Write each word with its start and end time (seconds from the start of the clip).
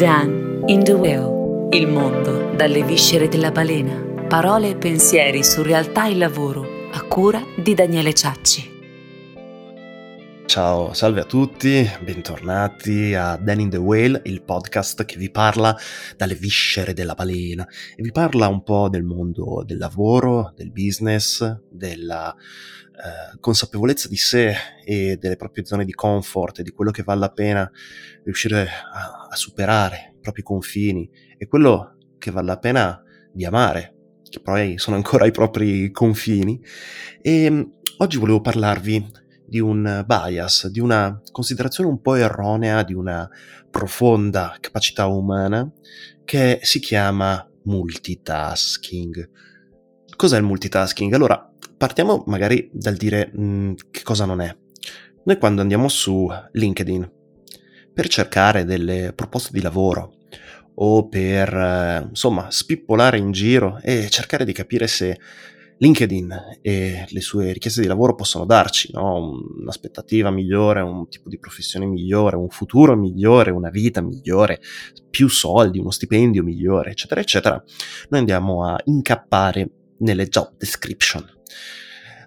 Dan 0.00 0.62
in 0.64 0.82
the 0.82 0.92
Whale, 0.92 1.68
il 1.76 1.86
mondo 1.86 2.54
dalle 2.56 2.82
viscere 2.82 3.28
della 3.28 3.50
balena, 3.50 4.02
parole 4.26 4.70
e 4.70 4.74
pensieri 4.74 5.44
su 5.44 5.62
realtà 5.62 6.08
e 6.08 6.16
lavoro, 6.16 6.88
a 6.90 7.02
cura 7.02 7.44
di 7.54 7.74
Daniele 7.74 8.14
Ciacci. 8.14 8.69
Ciao, 10.50 10.92
salve 10.94 11.20
a 11.20 11.24
tutti, 11.24 11.88
bentornati 12.02 13.14
a 13.14 13.36
Dan 13.36 13.60
in 13.60 13.70
the 13.70 13.76
Whale, 13.76 14.22
il 14.24 14.42
podcast 14.42 15.04
che 15.04 15.16
vi 15.16 15.30
parla 15.30 15.76
dalle 16.16 16.34
viscere 16.34 16.92
della 16.92 17.14
balena 17.14 17.64
e 17.94 18.02
vi 18.02 18.10
parla 18.10 18.48
un 18.48 18.64
po' 18.64 18.88
del 18.88 19.04
mondo 19.04 19.62
del 19.64 19.78
lavoro, 19.78 20.52
del 20.56 20.72
business, 20.72 21.60
della 21.70 22.34
eh, 22.34 23.38
consapevolezza 23.38 24.08
di 24.08 24.16
sé 24.16 24.52
e 24.84 25.18
delle 25.20 25.36
proprie 25.36 25.64
zone 25.64 25.84
di 25.84 25.92
comfort 25.92 26.58
e 26.58 26.62
di 26.64 26.72
quello 26.72 26.90
che 26.90 27.04
vale 27.04 27.20
la 27.20 27.30
pena 27.30 27.70
riuscire 28.24 28.68
a, 28.92 29.28
a 29.30 29.36
superare 29.36 30.14
i 30.16 30.20
propri 30.20 30.42
confini 30.42 31.08
e 31.38 31.46
quello 31.46 31.96
che 32.18 32.32
vale 32.32 32.48
la 32.48 32.58
pena 32.58 33.00
di 33.32 33.44
amare, 33.44 33.94
che 34.28 34.40
poi 34.40 34.78
sono 34.78 34.96
ancora 34.96 35.26
i 35.26 35.30
propri 35.30 35.92
confini. 35.92 36.60
E 37.22 37.48
mm, 37.48 37.62
oggi 37.98 38.18
volevo 38.18 38.40
parlarvi 38.40 39.19
di 39.50 39.58
un 39.58 40.04
bias, 40.06 40.68
di 40.68 40.78
una 40.78 41.20
considerazione 41.32 41.90
un 41.90 42.00
po' 42.00 42.14
erronea 42.14 42.84
di 42.84 42.94
una 42.94 43.28
profonda 43.68 44.56
capacità 44.60 45.06
umana 45.06 45.68
che 46.24 46.60
si 46.62 46.78
chiama 46.78 47.44
multitasking. 47.64 49.28
Cos'è 50.14 50.36
il 50.36 50.44
multitasking? 50.44 51.12
Allora, 51.12 51.52
partiamo 51.76 52.22
magari 52.28 52.70
dal 52.72 52.94
dire 52.94 53.30
mh, 53.32 53.42
mm, 53.42 53.72
che 53.90 54.02
cosa 54.04 54.24
non 54.24 54.40
è. 54.40 54.56
Noi 55.24 55.38
quando 55.38 55.60
andiamo 55.60 55.88
su 55.88 56.28
LinkedIn 56.52 57.10
per 57.92 58.06
cercare 58.06 58.64
delle 58.64 59.12
proposte 59.14 59.50
di 59.52 59.60
lavoro 59.60 60.14
o 60.74 61.08
per 61.08 61.52
eh, 61.52 62.06
insomma 62.08 62.50
spippolare 62.50 63.18
in 63.18 63.32
giro 63.32 63.80
e 63.82 64.08
cercare 64.10 64.44
di 64.44 64.52
capire 64.52 64.86
se 64.86 65.18
LinkedIn 65.82 66.58
e 66.60 67.06
le 67.08 67.20
sue 67.22 67.52
richieste 67.52 67.80
di 67.80 67.86
lavoro 67.86 68.14
possono 68.14 68.44
darci 68.44 68.90
no? 68.92 69.40
un'aspettativa 69.58 70.30
migliore, 70.30 70.82
un 70.82 71.08
tipo 71.08 71.30
di 71.30 71.38
professione 71.38 71.86
migliore, 71.86 72.36
un 72.36 72.50
futuro 72.50 72.94
migliore, 72.96 73.50
una 73.50 73.70
vita 73.70 74.02
migliore, 74.02 74.60
più 75.08 75.28
soldi, 75.28 75.78
uno 75.78 75.90
stipendio 75.90 76.42
migliore, 76.42 76.90
eccetera, 76.90 77.20
eccetera, 77.22 77.62
noi 78.10 78.20
andiamo 78.20 78.66
a 78.66 78.78
incappare 78.84 79.70
nelle 80.00 80.26
job 80.26 80.54
description 80.58 81.24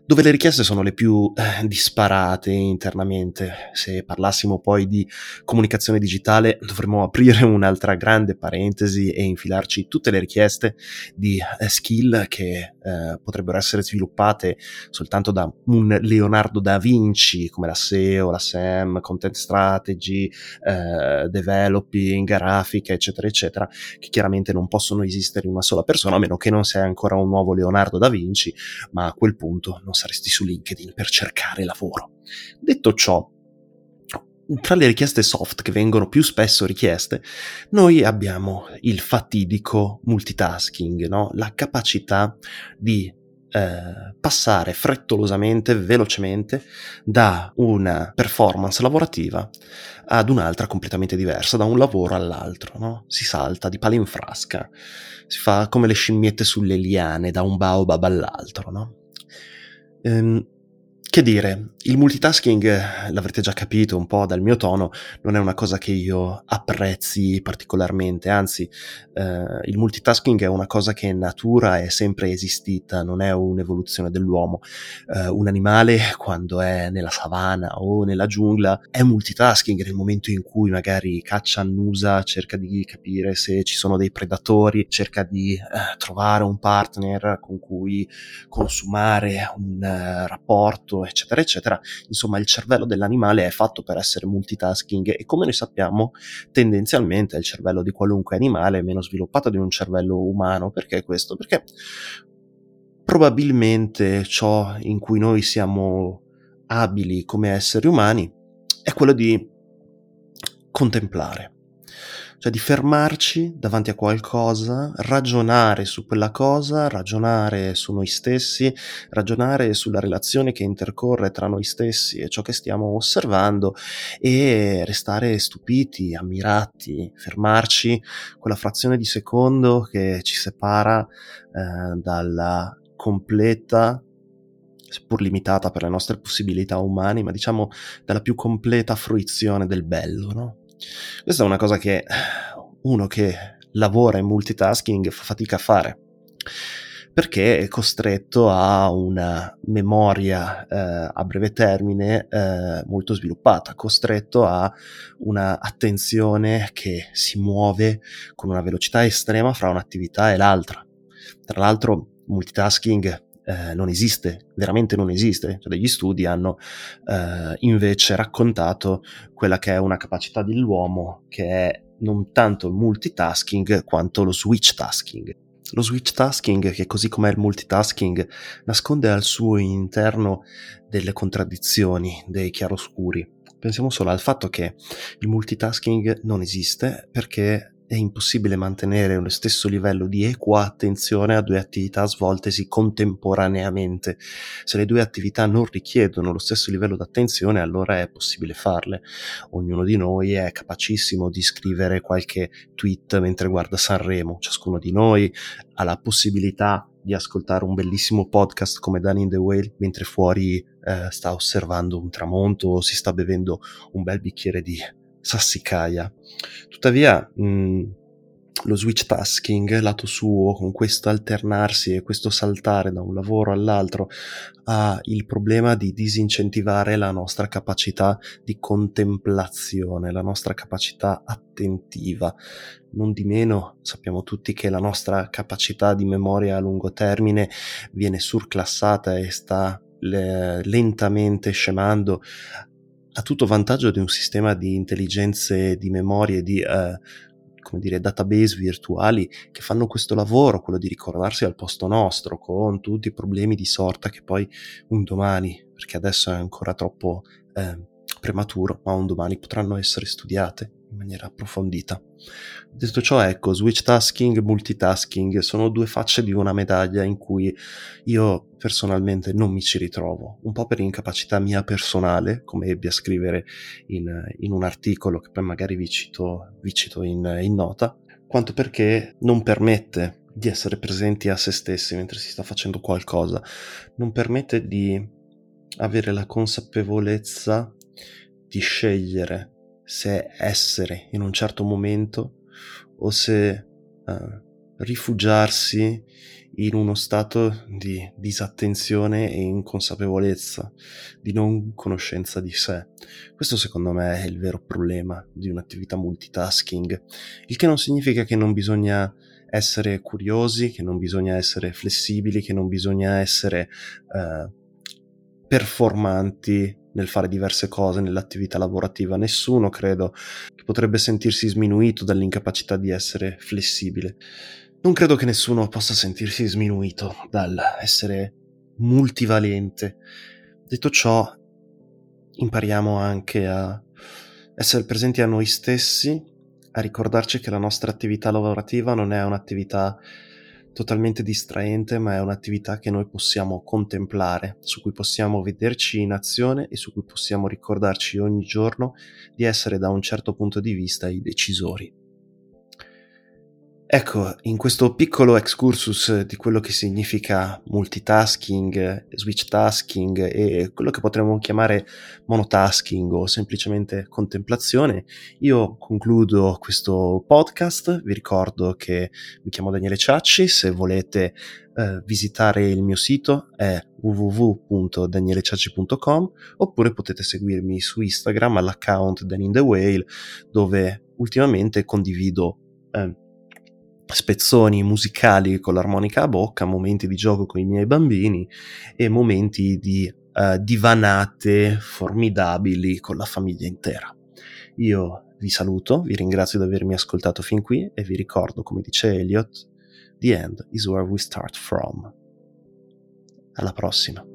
dove 0.05 0.21
le 0.21 0.31
richieste 0.31 0.63
sono 0.63 0.81
le 0.81 0.91
più 0.91 1.31
eh, 1.35 1.65
disparate 1.67 2.51
internamente. 2.51 3.71
Se 3.73 4.03
parlassimo 4.03 4.59
poi 4.59 4.87
di 4.87 5.07
comunicazione 5.45 5.99
digitale 5.99 6.59
dovremmo 6.61 7.03
aprire 7.03 7.45
un'altra 7.45 7.95
grande 7.95 8.35
parentesi 8.35 9.11
e 9.11 9.23
infilarci 9.23 9.87
tutte 9.87 10.11
le 10.11 10.19
richieste 10.19 10.75
di 11.15 11.37
eh, 11.37 11.69
skill 11.69 12.27
che 12.27 12.73
eh, 12.83 13.19
potrebbero 13.23 13.57
essere 13.57 13.81
sviluppate 13.81 14.57
soltanto 14.89 15.31
da 15.31 15.51
un 15.65 15.97
Leonardo 16.01 16.59
da 16.59 16.77
Vinci 16.77 17.49
come 17.49 17.67
la 17.67 17.73
SEO, 17.73 18.29
la 18.29 18.39
SEM, 18.39 18.99
content 18.99 19.35
strategy, 19.35 20.29
eh, 20.65 21.29
developing, 21.29 22.27
grafica, 22.27 22.93
eccetera, 22.93 23.27
eccetera, 23.27 23.69
che 23.99 24.09
chiaramente 24.09 24.51
non 24.51 24.67
possono 24.67 25.03
esistere 25.03 25.45
in 25.47 25.53
una 25.53 25.61
sola 25.61 25.83
persona 25.83 26.17
a 26.17 26.19
meno 26.19 26.35
che 26.35 26.49
non 26.49 26.63
sei 26.63 26.81
ancora 26.81 27.15
un 27.15 27.29
nuovo 27.29 27.53
Leonardo 27.53 27.97
da 27.97 28.09
Vinci, 28.09 28.53
ma 28.91 29.05
a 29.05 29.13
quel 29.13 29.35
punto 29.35 29.79
non 29.83 29.92
saresti 29.93 30.29
su 30.29 30.45
LinkedIn 30.45 30.93
per 30.93 31.07
cercare 31.09 31.63
lavoro. 31.63 32.11
Detto 32.59 32.93
ciò, 32.93 33.27
tra 34.61 34.75
le 34.75 34.87
richieste 34.87 35.23
soft 35.23 35.61
che 35.61 35.71
vengono 35.71 36.09
più 36.09 36.21
spesso 36.21 36.65
richieste, 36.65 37.21
noi 37.71 38.03
abbiamo 38.03 38.65
il 38.81 38.99
fatidico 38.99 40.01
multitasking, 40.03 41.07
no? 41.07 41.29
la 41.33 41.53
capacità 41.55 42.37
di 42.77 43.11
eh, 43.55 44.15
passare 44.19 44.73
frettolosamente, 44.73 45.75
velocemente 45.75 46.63
da 47.05 47.51
una 47.57 48.11
performance 48.13 48.81
lavorativa 48.81 49.47
ad 50.05 50.29
un'altra 50.29 50.67
completamente 50.67 51.15
diversa, 51.15 51.55
da 51.55 51.63
un 51.63 51.77
lavoro 51.77 52.15
all'altro. 52.15 52.77
No? 52.79 53.05
Si 53.07 53.23
salta 53.23 53.69
di 53.69 53.79
palo 53.79 53.93
in 53.95 54.05
frasca, 54.05 54.67
si 55.27 55.39
fa 55.39 55.67
come 55.69 55.87
le 55.87 55.93
scimmiette 55.93 56.43
sulle 56.43 56.75
liane, 56.75 57.31
da 57.31 57.43
un 57.43 57.55
baobab 57.55 58.03
all'altro. 58.03 58.71
No? 58.71 59.02
Um, 60.05 60.47
che 61.09 61.21
dire, 61.21 61.73
il 61.83 61.97
multitasking, 61.97 63.11
l'avrete 63.11 63.41
già 63.41 63.53
capito 63.53 63.97
un 63.97 64.07
po' 64.07 64.25
dal 64.25 64.41
mio 64.41 64.55
tono, 64.55 64.89
non 65.21 65.35
è 65.35 65.39
una 65.39 65.53
cosa 65.53 65.77
che 65.77 65.91
io 65.91 66.41
apprezzi 66.45 67.39
particolarmente, 67.43 68.29
anzi 68.29 68.67
eh, 69.13 69.59
il 69.65 69.77
multitasking 69.77 70.41
è 70.41 70.47
una 70.47 70.65
cosa 70.65 70.93
che 70.93 71.07
in 71.07 71.19
natura 71.19 71.79
è 71.79 71.89
sempre 71.89 72.31
esistita, 72.31 73.03
non 73.03 73.21
è 73.21 73.31
un'evoluzione 73.31 74.09
dell'uomo. 74.09 74.61
Eh, 75.13 75.27
un 75.27 75.47
animale 75.47 75.99
quando 76.17 76.61
è 76.61 76.89
nella 76.89 77.09
savana 77.09 77.75
o 77.75 78.03
nella 78.05 78.25
giungla 78.25 78.79
è 78.89 79.03
multitasking 79.03 79.83
nel 79.83 79.93
momento 79.93 80.31
in 80.31 80.41
cui 80.41 80.71
magari 80.71 81.21
caccia, 81.21 81.61
annusa, 81.61 82.23
cerca 82.23 82.57
di 82.57 82.83
capire 82.85 83.35
se 83.35 83.63
ci 83.63 83.75
sono 83.75 83.97
dei 83.97 84.11
predatori, 84.11 84.87
cerca 84.89 85.23
di 85.23 85.53
eh, 85.53 85.97
trovare 85.97 86.43
un 86.43 86.57
partner 86.57 87.37
con 87.39 87.59
cui 87.59 88.07
consumare 88.47 89.51
un 89.57 89.79
uh, 89.81 90.27
rapporto 90.93 91.05
eccetera, 91.05 91.41
eccetera. 91.41 91.81
Insomma, 92.07 92.37
il 92.37 92.45
cervello 92.45 92.85
dell'animale 92.85 93.45
è 93.45 93.49
fatto 93.49 93.81
per 93.81 93.97
essere 93.97 94.27
multitasking 94.27 95.15
e 95.17 95.25
come 95.25 95.45
noi 95.45 95.53
sappiamo, 95.53 96.11
tendenzialmente 96.51 97.37
il 97.37 97.43
cervello 97.43 97.81
di 97.81 97.91
qualunque 97.91 98.35
animale 98.35 98.79
è 98.79 98.81
meno 98.81 99.01
sviluppato 99.01 99.49
di 99.49 99.57
un 99.57 99.69
cervello 99.69 100.17
umano. 100.17 100.71
Perché 100.71 101.03
questo? 101.03 101.35
Perché 101.35 101.63
probabilmente 103.03 104.23
ciò 104.23 104.75
in 104.79 104.99
cui 104.99 105.19
noi 105.19 105.41
siamo 105.41 106.21
abili 106.67 107.25
come 107.25 107.49
esseri 107.49 107.87
umani 107.87 108.31
è 108.81 108.93
quello 108.93 109.13
di 109.13 109.49
contemplare 110.71 111.52
cioè 112.43 112.51
di 112.51 112.59
fermarci 112.59 113.53
davanti 113.55 113.89
a 113.89 113.95
qualcosa, 113.95 114.91
ragionare 114.97 115.85
su 115.85 116.05
quella 116.05 116.29
cosa, 116.29 116.89
ragionare 116.89 117.73
su 117.73 117.93
noi 117.93 118.07
stessi, 118.07 118.75
ragionare 119.11 119.73
sulla 119.73 120.01
relazione 120.01 120.51
che 120.51 120.63
intercorre 120.63 121.31
tra 121.31 121.47
noi 121.47 121.63
stessi 121.63 122.17
e 122.17 122.27
ciò 122.27 122.41
che 122.41 122.51
stiamo 122.51 122.95
osservando 122.95 123.75
e 124.19 124.83
restare 124.85 125.39
stupiti, 125.39 126.15
ammirati, 126.15 127.09
fermarci 127.15 128.03
quella 128.37 128.57
frazione 128.57 128.97
di 128.97 129.05
secondo 129.05 129.87
che 129.89 130.19
ci 130.21 130.35
separa 130.35 130.99
eh, 130.99 131.95
dalla 131.95 132.77
completa 132.97 134.03
seppur 134.89 135.21
limitata 135.21 135.71
per 135.71 135.83
le 135.83 135.89
nostre 135.89 136.19
possibilità 136.19 136.77
umane, 136.77 137.23
ma 137.23 137.31
diciamo 137.31 137.69
dalla 138.03 138.19
più 138.19 138.35
completa 138.35 138.95
fruizione 138.95 139.65
del 139.65 139.85
bello, 139.85 140.33
no? 140.33 140.57
Questa 141.23 141.43
è 141.43 141.45
una 141.45 141.57
cosa 141.57 141.77
che 141.77 142.03
uno 142.83 143.07
che 143.07 143.35
lavora 143.73 144.17
in 144.17 144.25
multitasking 144.25 145.09
fa 145.09 145.23
fatica 145.23 145.55
a 145.55 145.59
fare 145.59 145.97
perché 147.13 147.59
è 147.59 147.67
costretto 147.67 148.49
a 148.49 148.89
una 148.91 149.55
memoria 149.65 150.65
eh, 150.65 151.11
a 151.13 151.23
breve 151.25 151.51
termine 151.51 152.27
eh, 152.27 152.83
molto 152.87 153.13
sviluppata, 153.13 153.75
costretto 153.75 154.45
a 154.45 154.71
una 155.19 155.59
attenzione 155.59 156.71
che 156.73 157.09
si 157.11 157.39
muove 157.39 158.01
con 158.33 158.49
una 158.49 158.61
velocità 158.61 159.05
estrema 159.05 159.53
fra 159.53 159.69
un'attività 159.69 160.33
e 160.33 160.37
l'altra. 160.37 160.83
Tra 161.45 161.59
l'altro, 161.59 162.07
multitasking 162.25 163.31
eh, 163.45 163.73
non 163.73 163.89
esiste, 163.89 164.47
veramente 164.55 164.95
non 164.95 165.09
esiste. 165.09 165.59
Cioè, 165.59 165.73
degli 165.73 165.87
studi 165.87 166.25
hanno 166.25 166.57
eh, 167.05 167.55
invece 167.59 168.15
raccontato 168.15 169.03
quella 169.33 169.59
che 169.59 169.73
è 169.73 169.77
una 169.77 169.97
capacità 169.97 170.43
dell'uomo 170.43 171.23
che 171.29 171.45
è 171.45 171.83
non 171.99 172.31
tanto 172.31 172.67
il 172.67 172.73
multitasking 172.73 173.83
quanto 173.83 174.23
lo 174.23 174.31
switch 174.31 174.73
tasking. 174.73 175.35
Lo 175.71 175.81
switch 175.81 176.13
tasking, 176.13 176.71
che 176.71 176.85
così 176.85 177.09
come 177.09 177.29
il 177.29 177.37
multitasking, 177.37 178.27
nasconde 178.65 179.09
al 179.09 179.23
suo 179.23 179.57
interno 179.57 180.43
delle 180.87 181.13
contraddizioni, 181.13 182.23
dei 182.27 182.51
chiaroscuri. 182.51 183.27
Pensiamo 183.57 183.89
solo 183.89 184.11
al 184.11 184.19
fatto 184.19 184.49
che 184.49 184.75
il 185.19 185.27
multitasking 185.27 186.19
non 186.23 186.41
esiste 186.41 187.07
perché 187.11 187.72
è 187.93 187.95
impossibile 187.95 188.55
mantenere 188.55 189.19
lo 189.19 189.29
stesso 189.29 189.69
livello 189.69 190.07
di 190.07 190.23
equa 190.23 190.65
attenzione 190.65 191.35
a 191.35 191.41
due 191.41 191.59
attività 191.59 192.07
svoltesi 192.07 192.67
contemporaneamente. 192.67 194.17
Se 194.63 194.77
le 194.77 194.85
due 194.85 194.99
attività 194.99 195.45
non 195.45 195.65
richiedono 195.65 196.31
lo 196.31 196.39
stesso 196.39 196.71
livello 196.71 196.95
di 196.95 197.03
attenzione, 197.03 197.61
allora 197.61 197.99
è 197.99 198.09
possibile 198.09 198.55
farle. 198.55 199.03
Ognuno 199.51 199.83
di 199.83 199.95
noi 199.95 200.33
è 200.33 200.51
capacissimo 200.51 201.29
di 201.29 201.43
scrivere 201.43 202.01
qualche 202.01 202.49
tweet 202.73 203.19
mentre 203.19 203.47
guarda 203.47 203.77
Sanremo, 203.77 204.37
ciascuno 204.39 204.79
di 204.79 204.91
noi 204.91 205.31
ha 205.75 205.83
la 205.83 205.97
possibilità 205.97 206.89
di 206.99 207.13
ascoltare 207.13 207.63
un 207.63 207.75
bellissimo 207.75 208.27
podcast 208.27 208.79
come 208.79 209.01
Dan 209.01 209.19
in 209.19 209.29
the 209.29 209.37
Whale 209.37 209.73
mentre 209.77 210.03
fuori 210.03 210.57
eh, 210.57 211.11
sta 211.11 211.31
osservando 211.31 211.99
un 211.99 212.09
tramonto 212.09 212.69
o 212.69 212.81
si 212.81 212.95
sta 212.95 213.13
bevendo 213.13 213.59
un 213.91 214.01
bel 214.01 214.19
bicchiere 214.19 214.61
di 214.61 214.79
sassicaia. 215.23 216.11
Tuttavia, 216.67 217.31
mh, 217.33 217.83
lo 218.65 218.75
switch 218.75 219.05
tasking, 219.05 219.79
lato 219.79 220.05
suo, 220.05 220.53
con 220.53 220.71
questo 220.71 221.09
alternarsi 221.09 221.95
e 221.95 222.01
questo 222.01 222.29
saltare 222.29 222.91
da 222.91 223.01
un 223.01 223.13
lavoro 223.13 223.51
all'altro, 223.51 224.07
ha 224.65 224.99
il 225.03 225.25
problema 225.25 225.75
di 225.75 225.91
disincentivare 225.91 226.95
la 226.95 227.11
nostra 227.11 227.47
capacità 227.47 228.17
di 228.43 228.57
contemplazione, 228.59 230.11
la 230.11 230.21
nostra 230.21 230.53
capacità 230.53 231.23
attentiva. 231.25 232.33
Non 232.91 233.11
di 233.11 233.23
meno 233.23 233.77
sappiamo 233.81 234.23
tutti 234.23 234.53
che 234.53 234.69
la 234.69 234.79
nostra 234.79 235.29
capacità 235.29 235.93
di 235.93 236.05
memoria 236.05 236.57
a 236.57 236.59
lungo 236.59 236.91
termine 236.93 237.49
viene 237.91 238.19
surclassata 238.19 239.17
e 239.17 239.31
sta 239.31 239.81
le, 239.99 240.61
lentamente 240.63 241.51
scemando 241.51 242.21
a 243.13 243.21
tutto 243.21 243.45
vantaggio 243.45 243.91
di 243.91 243.99
un 243.99 244.07
sistema 244.07 244.53
di 244.53 244.75
intelligenze 244.75 245.77
di 245.77 245.89
memoria 245.89 246.37
e 246.37 246.43
di 246.43 246.59
eh, 246.61 246.99
come 247.61 247.81
dire, 247.81 247.99
database 247.99 248.57
virtuali 248.57 249.29
che 249.51 249.61
fanno 249.61 249.87
questo 249.87 250.13
lavoro, 250.15 250.61
quello 250.61 250.77
di 250.77 250.87
ricordarsi 250.87 251.45
al 251.45 251.55
posto 251.55 251.87
nostro, 251.87 252.37
con 252.37 252.81
tutti 252.81 253.07
i 253.07 253.13
problemi 253.13 253.55
di 253.55 253.65
sorta 253.65 254.09
che 254.09 254.21
poi 254.21 254.47
un 254.89 255.03
domani, 255.03 255.65
perché 255.73 255.97
adesso 255.97 256.31
è 256.31 256.35
ancora 256.35 256.73
troppo 256.73 257.23
eh, 257.53 257.79
prematuro, 258.19 258.81
ma 258.83 258.93
un 258.93 259.05
domani 259.05 259.39
potranno 259.39 259.77
essere 259.77 260.05
studiate 260.05 260.82
in 260.93 260.99
maniera 260.99 261.27
approfondita. 261.27 262.01
Detto 262.71 263.01
ciò, 263.01 263.19
ecco, 263.21 263.53
switch 263.53 263.81
tasking 263.81 264.37
e 264.37 264.41
multitasking 264.41 265.39
sono 265.39 265.69
due 265.69 265.85
facce 265.85 266.23
di 266.23 266.31
una 266.31 266.53
medaglia 266.53 267.03
in 267.03 267.17
cui 267.17 267.53
io 268.05 268.47
personalmente 268.57 269.33
non 269.33 269.51
mi 269.51 269.61
ci 269.61 269.77
ritrovo, 269.77 270.39
un 270.43 270.53
po' 270.53 270.65
per 270.65 270.79
incapacità 270.79 271.39
mia 271.39 271.63
personale, 271.63 272.43
come 272.43 272.67
ebbi 272.67 272.87
a 272.87 272.91
scrivere 272.91 273.43
in, 273.87 274.09
in 274.39 274.51
un 274.51 274.63
articolo 274.63 275.19
che 275.19 275.31
poi 275.31 275.43
magari 275.43 275.75
vi 275.75 275.89
cito, 275.89 276.57
vi 276.61 276.73
cito 276.73 277.03
in, 277.03 277.39
in 277.41 277.55
nota, 277.55 277.97
quanto 278.27 278.53
perché 278.53 279.15
non 279.19 279.43
permette 279.43 280.21
di 280.33 280.47
essere 280.47 280.77
presenti 280.77 281.29
a 281.29 281.35
se 281.35 281.51
stessi 281.51 281.95
mentre 281.95 282.17
si 282.17 282.29
sta 282.29 282.43
facendo 282.43 282.79
qualcosa, 282.79 283.41
non 283.97 284.11
permette 284.11 284.65
di 284.65 285.21
avere 285.77 286.11
la 286.11 286.25
consapevolezza 286.25 287.71
di 288.47 288.59
scegliere 288.59 289.52
se 289.83 290.29
essere 290.37 291.09
in 291.11 291.21
un 291.21 291.33
certo 291.33 291.63
momento 291.63 292.41
o 292.97 293.09
se 293.09 293.65
uh, 294.05 294.75
rifugiarsi 294.77 296.03
in 296.55 296.75
uno 296.75 296.93
stato 296.93 297.63
di 297.67 298.11
disattenzione 298.15 299.31
e 299.33 299.41
inconsapevolezza, 299.41 300.71
di 301.19 301.33
non 301.33 301.73
conoscenza 301.73 302.39
di 302.41 302.51
sé. 302.51 302.87
Questo 303.35 303.57
secondo 303.57 303.91
me 303.91 304.21
è 304.21 304.25
il 304.27 304.37
vero 304.37 304.61
problema 304.63 305.25
di 305.33 305.49
un'attività 305.49 305.97
multitasking, 305.97 307.03
il 307.47 307.55
che 307.55 307.65
non 307.65 307.77
significa 307.77 308.23
che 308.23 308.35
non 308.35 308.53
bisogna 308.53 309.11
essere 309.49 309.99
curiosi, 310.01 310.71
che 310.71 310.83
non 310.83 310.97
bisogna 310.97 311.35
essere 311.35 311.73
flessibili, 311.73 312.41
che 312.41 312.53
non 312.53 312.67
bisogna 312.67 313.19
essere 313.19 313.69
uh, 314.07 314.51
performanti 315.47 316.81
nel 316.93 317.07
fare 317.07 317.27
diverse 317.27 317.67
cose 317.67 318.01
nell'attività 318.01 318.57
lavorativa. 318.57 319.17
Nessuno, 319.17 319.69
credo, 319.69 320.13
che 320.55 320.63
potrebbe 320.63 320.97
sentirsi 320.97 321.47
sminuito 321.47 322.03
dall'incapacità 322.03 322.77
di 322.77 322.89
essere 322.89 323.37
flessibile. 323.39 324.15
Non 324.81 324.93
credo 324.93 325.15
che 325.15 325.25
nessuno 325.25 325.67
possa 325.67 325.93
sentirsi 325.93 326.45
sminuito 326.45 327.15
dall'essere 327.29 328.33
multivalente. 328.77 329.97
Detto 330.67 330.89
ciò, 330.89 331.31
impariamo 332.35 332.97
anche 332.97 333.47
a 333.47 333.81
essere 334.55 334.83
presenti 334.83 335.21
a 335.21 335.25
noi 335.25 335.45
stessi, 335.45 336.21
a 336.71 336.81
ricordarci 336.81 337.39
che 337.39 337.49
la 337.49 337.57
nostra 337.57 337.91
attività 337.91 338.31
lavorativa 338.31 338.93
non 338.93 339.13
è 339.13 339.23
un'attività 339.23 339.97
totalmente 340.73 341.23
distraente, 341.23 341.99
ma 341.99 342.15
è 342.15 342.21
un'attività 342.21 342.79
che 342.79 342.91
noi 342.91 343.07
possiamo 343.07 343.63
contemplare, 343.63 344.57
su 344.59 344.81
cui 344.81 344.91
possiamo 344.91 345.41
vederci 345.41 346.01
in 346.01 346.11
azione 346.11 346.67
e 346.69 346.75
su 346.75 346.91
cui 346.91 347.03
possiamo 347.03 347.47
ricordarci 347.47 348.17
ogni 348.17 348.43
giorno 348.43 348.95
di 349.35 349.43
essere 349.43 349.77
da 349.77 349.89
un 349.89 350.01
certo 350.01 350.33
punto 350.33 350.59
di 350.59 350.73
vista 350.73 351.07
i 351.09 351.21
decisori. 351.21 352.02
Ecco, 353.95 354.35
in 354.41 354.57
questo 354.57 354.95
piccolo 354.95 355.37
excursus 355.37 356.21
di 356.21 356.35
quello 356.35 356.59
che 356.59 356.71
significa 356.71 357.61
multitasking, 357.65 359.05
switch 359.13 359.47
tasking 359.47 360.33
e 360.33 360.71
quello 360.73 360.89
che 360.89 360.99
potremmo 360.99 361.37
chiamare 361.37 361.85
monotasking 362.25 363.11
o 363.11 363.27
semplicemente 363.27 364.07
contemplazione, 364.09 365.05
io 365.41 365.77
concludo 365.77 366.57
questo 366.59 367.23
podcast. 367.27 368.01
Vi 368.01 368.15
ricordo 368.15 368.73
che 368.73 369.11
mi 369.43 369.51
chiamo 369.51 369.69
Daniele 369.69 369.95
Ciacci, 369.95 370.47
se 370.47 370.71
volete 370.71 371.35
eh, 371.75 372.01
visitare 372.03 372.67
il 372.67 372.81
mio 372.81 372.95
sito 372.95 373.49
è 373.55 373.79
www.danieleciacci.com 374.01 376.31
oppure 376.57 376.93
potete 376.93 377.21
seguirmi 377.21 377.79
su 377.79 378.01
Instagram 378.01 378.57
all'account 378.57 379.23
Dan 379.23 379.41
in 379.41 379.51
the 379.51 379.59
Whale 379.59 380.03
dove 380.49 381.09
ultimamente 381.17 381.85
condivido 381.85 382.57
eh, 382.89 383.21
spezzoni 384.13 384.83
musicali 384.83 385.59
con 385.59 385.73
l'armonica 385.73 386.23
a 386.23 386.27
bocca, 386.27 386.65
momenti 386.65 387.07
di 387.07 387.15
gioco 387.15 387.45
con 387.45 387.59
i 387.59 387.65
miei 387.65 387.85
bambini 387.85 388.47
e 388.95 389.09
momenti 389.09 389.77
di 389.77 390.11
uh, 390.33 390.57
divanate 390.57 391.77
formidabili 391.79 392.99
con 392.99 393.17
la 393.17 393.25
famiglia 393.25 393.67
intera. 393.67 394.15
Io 394.77 395.23
vi 395.37 395.49
saluto, 395.49 396.01
vi 396.01 396.15
ringrazio 396.15 396.59
di 396.59 396.65
avermi 396.65 396.93
ascoltato 396.93 397.41
fin 397.41 397.61
qui 397.61 397.89
e 397.93 398.03
vi 398.03 398.15
ricordo, 398.15 398.63
come 398.63 398.81
dice 398.81 399.13
Elliot, 399.13 399.69
The 400.19 400.37
end 400.37 400.67
is 400.71 400.87
where 400.87 401.05
we 401.05 401.17
start 401.17 401.57
from. 401.57 402.11
Alla 403.55 403.73
prossima. 403.73 404.32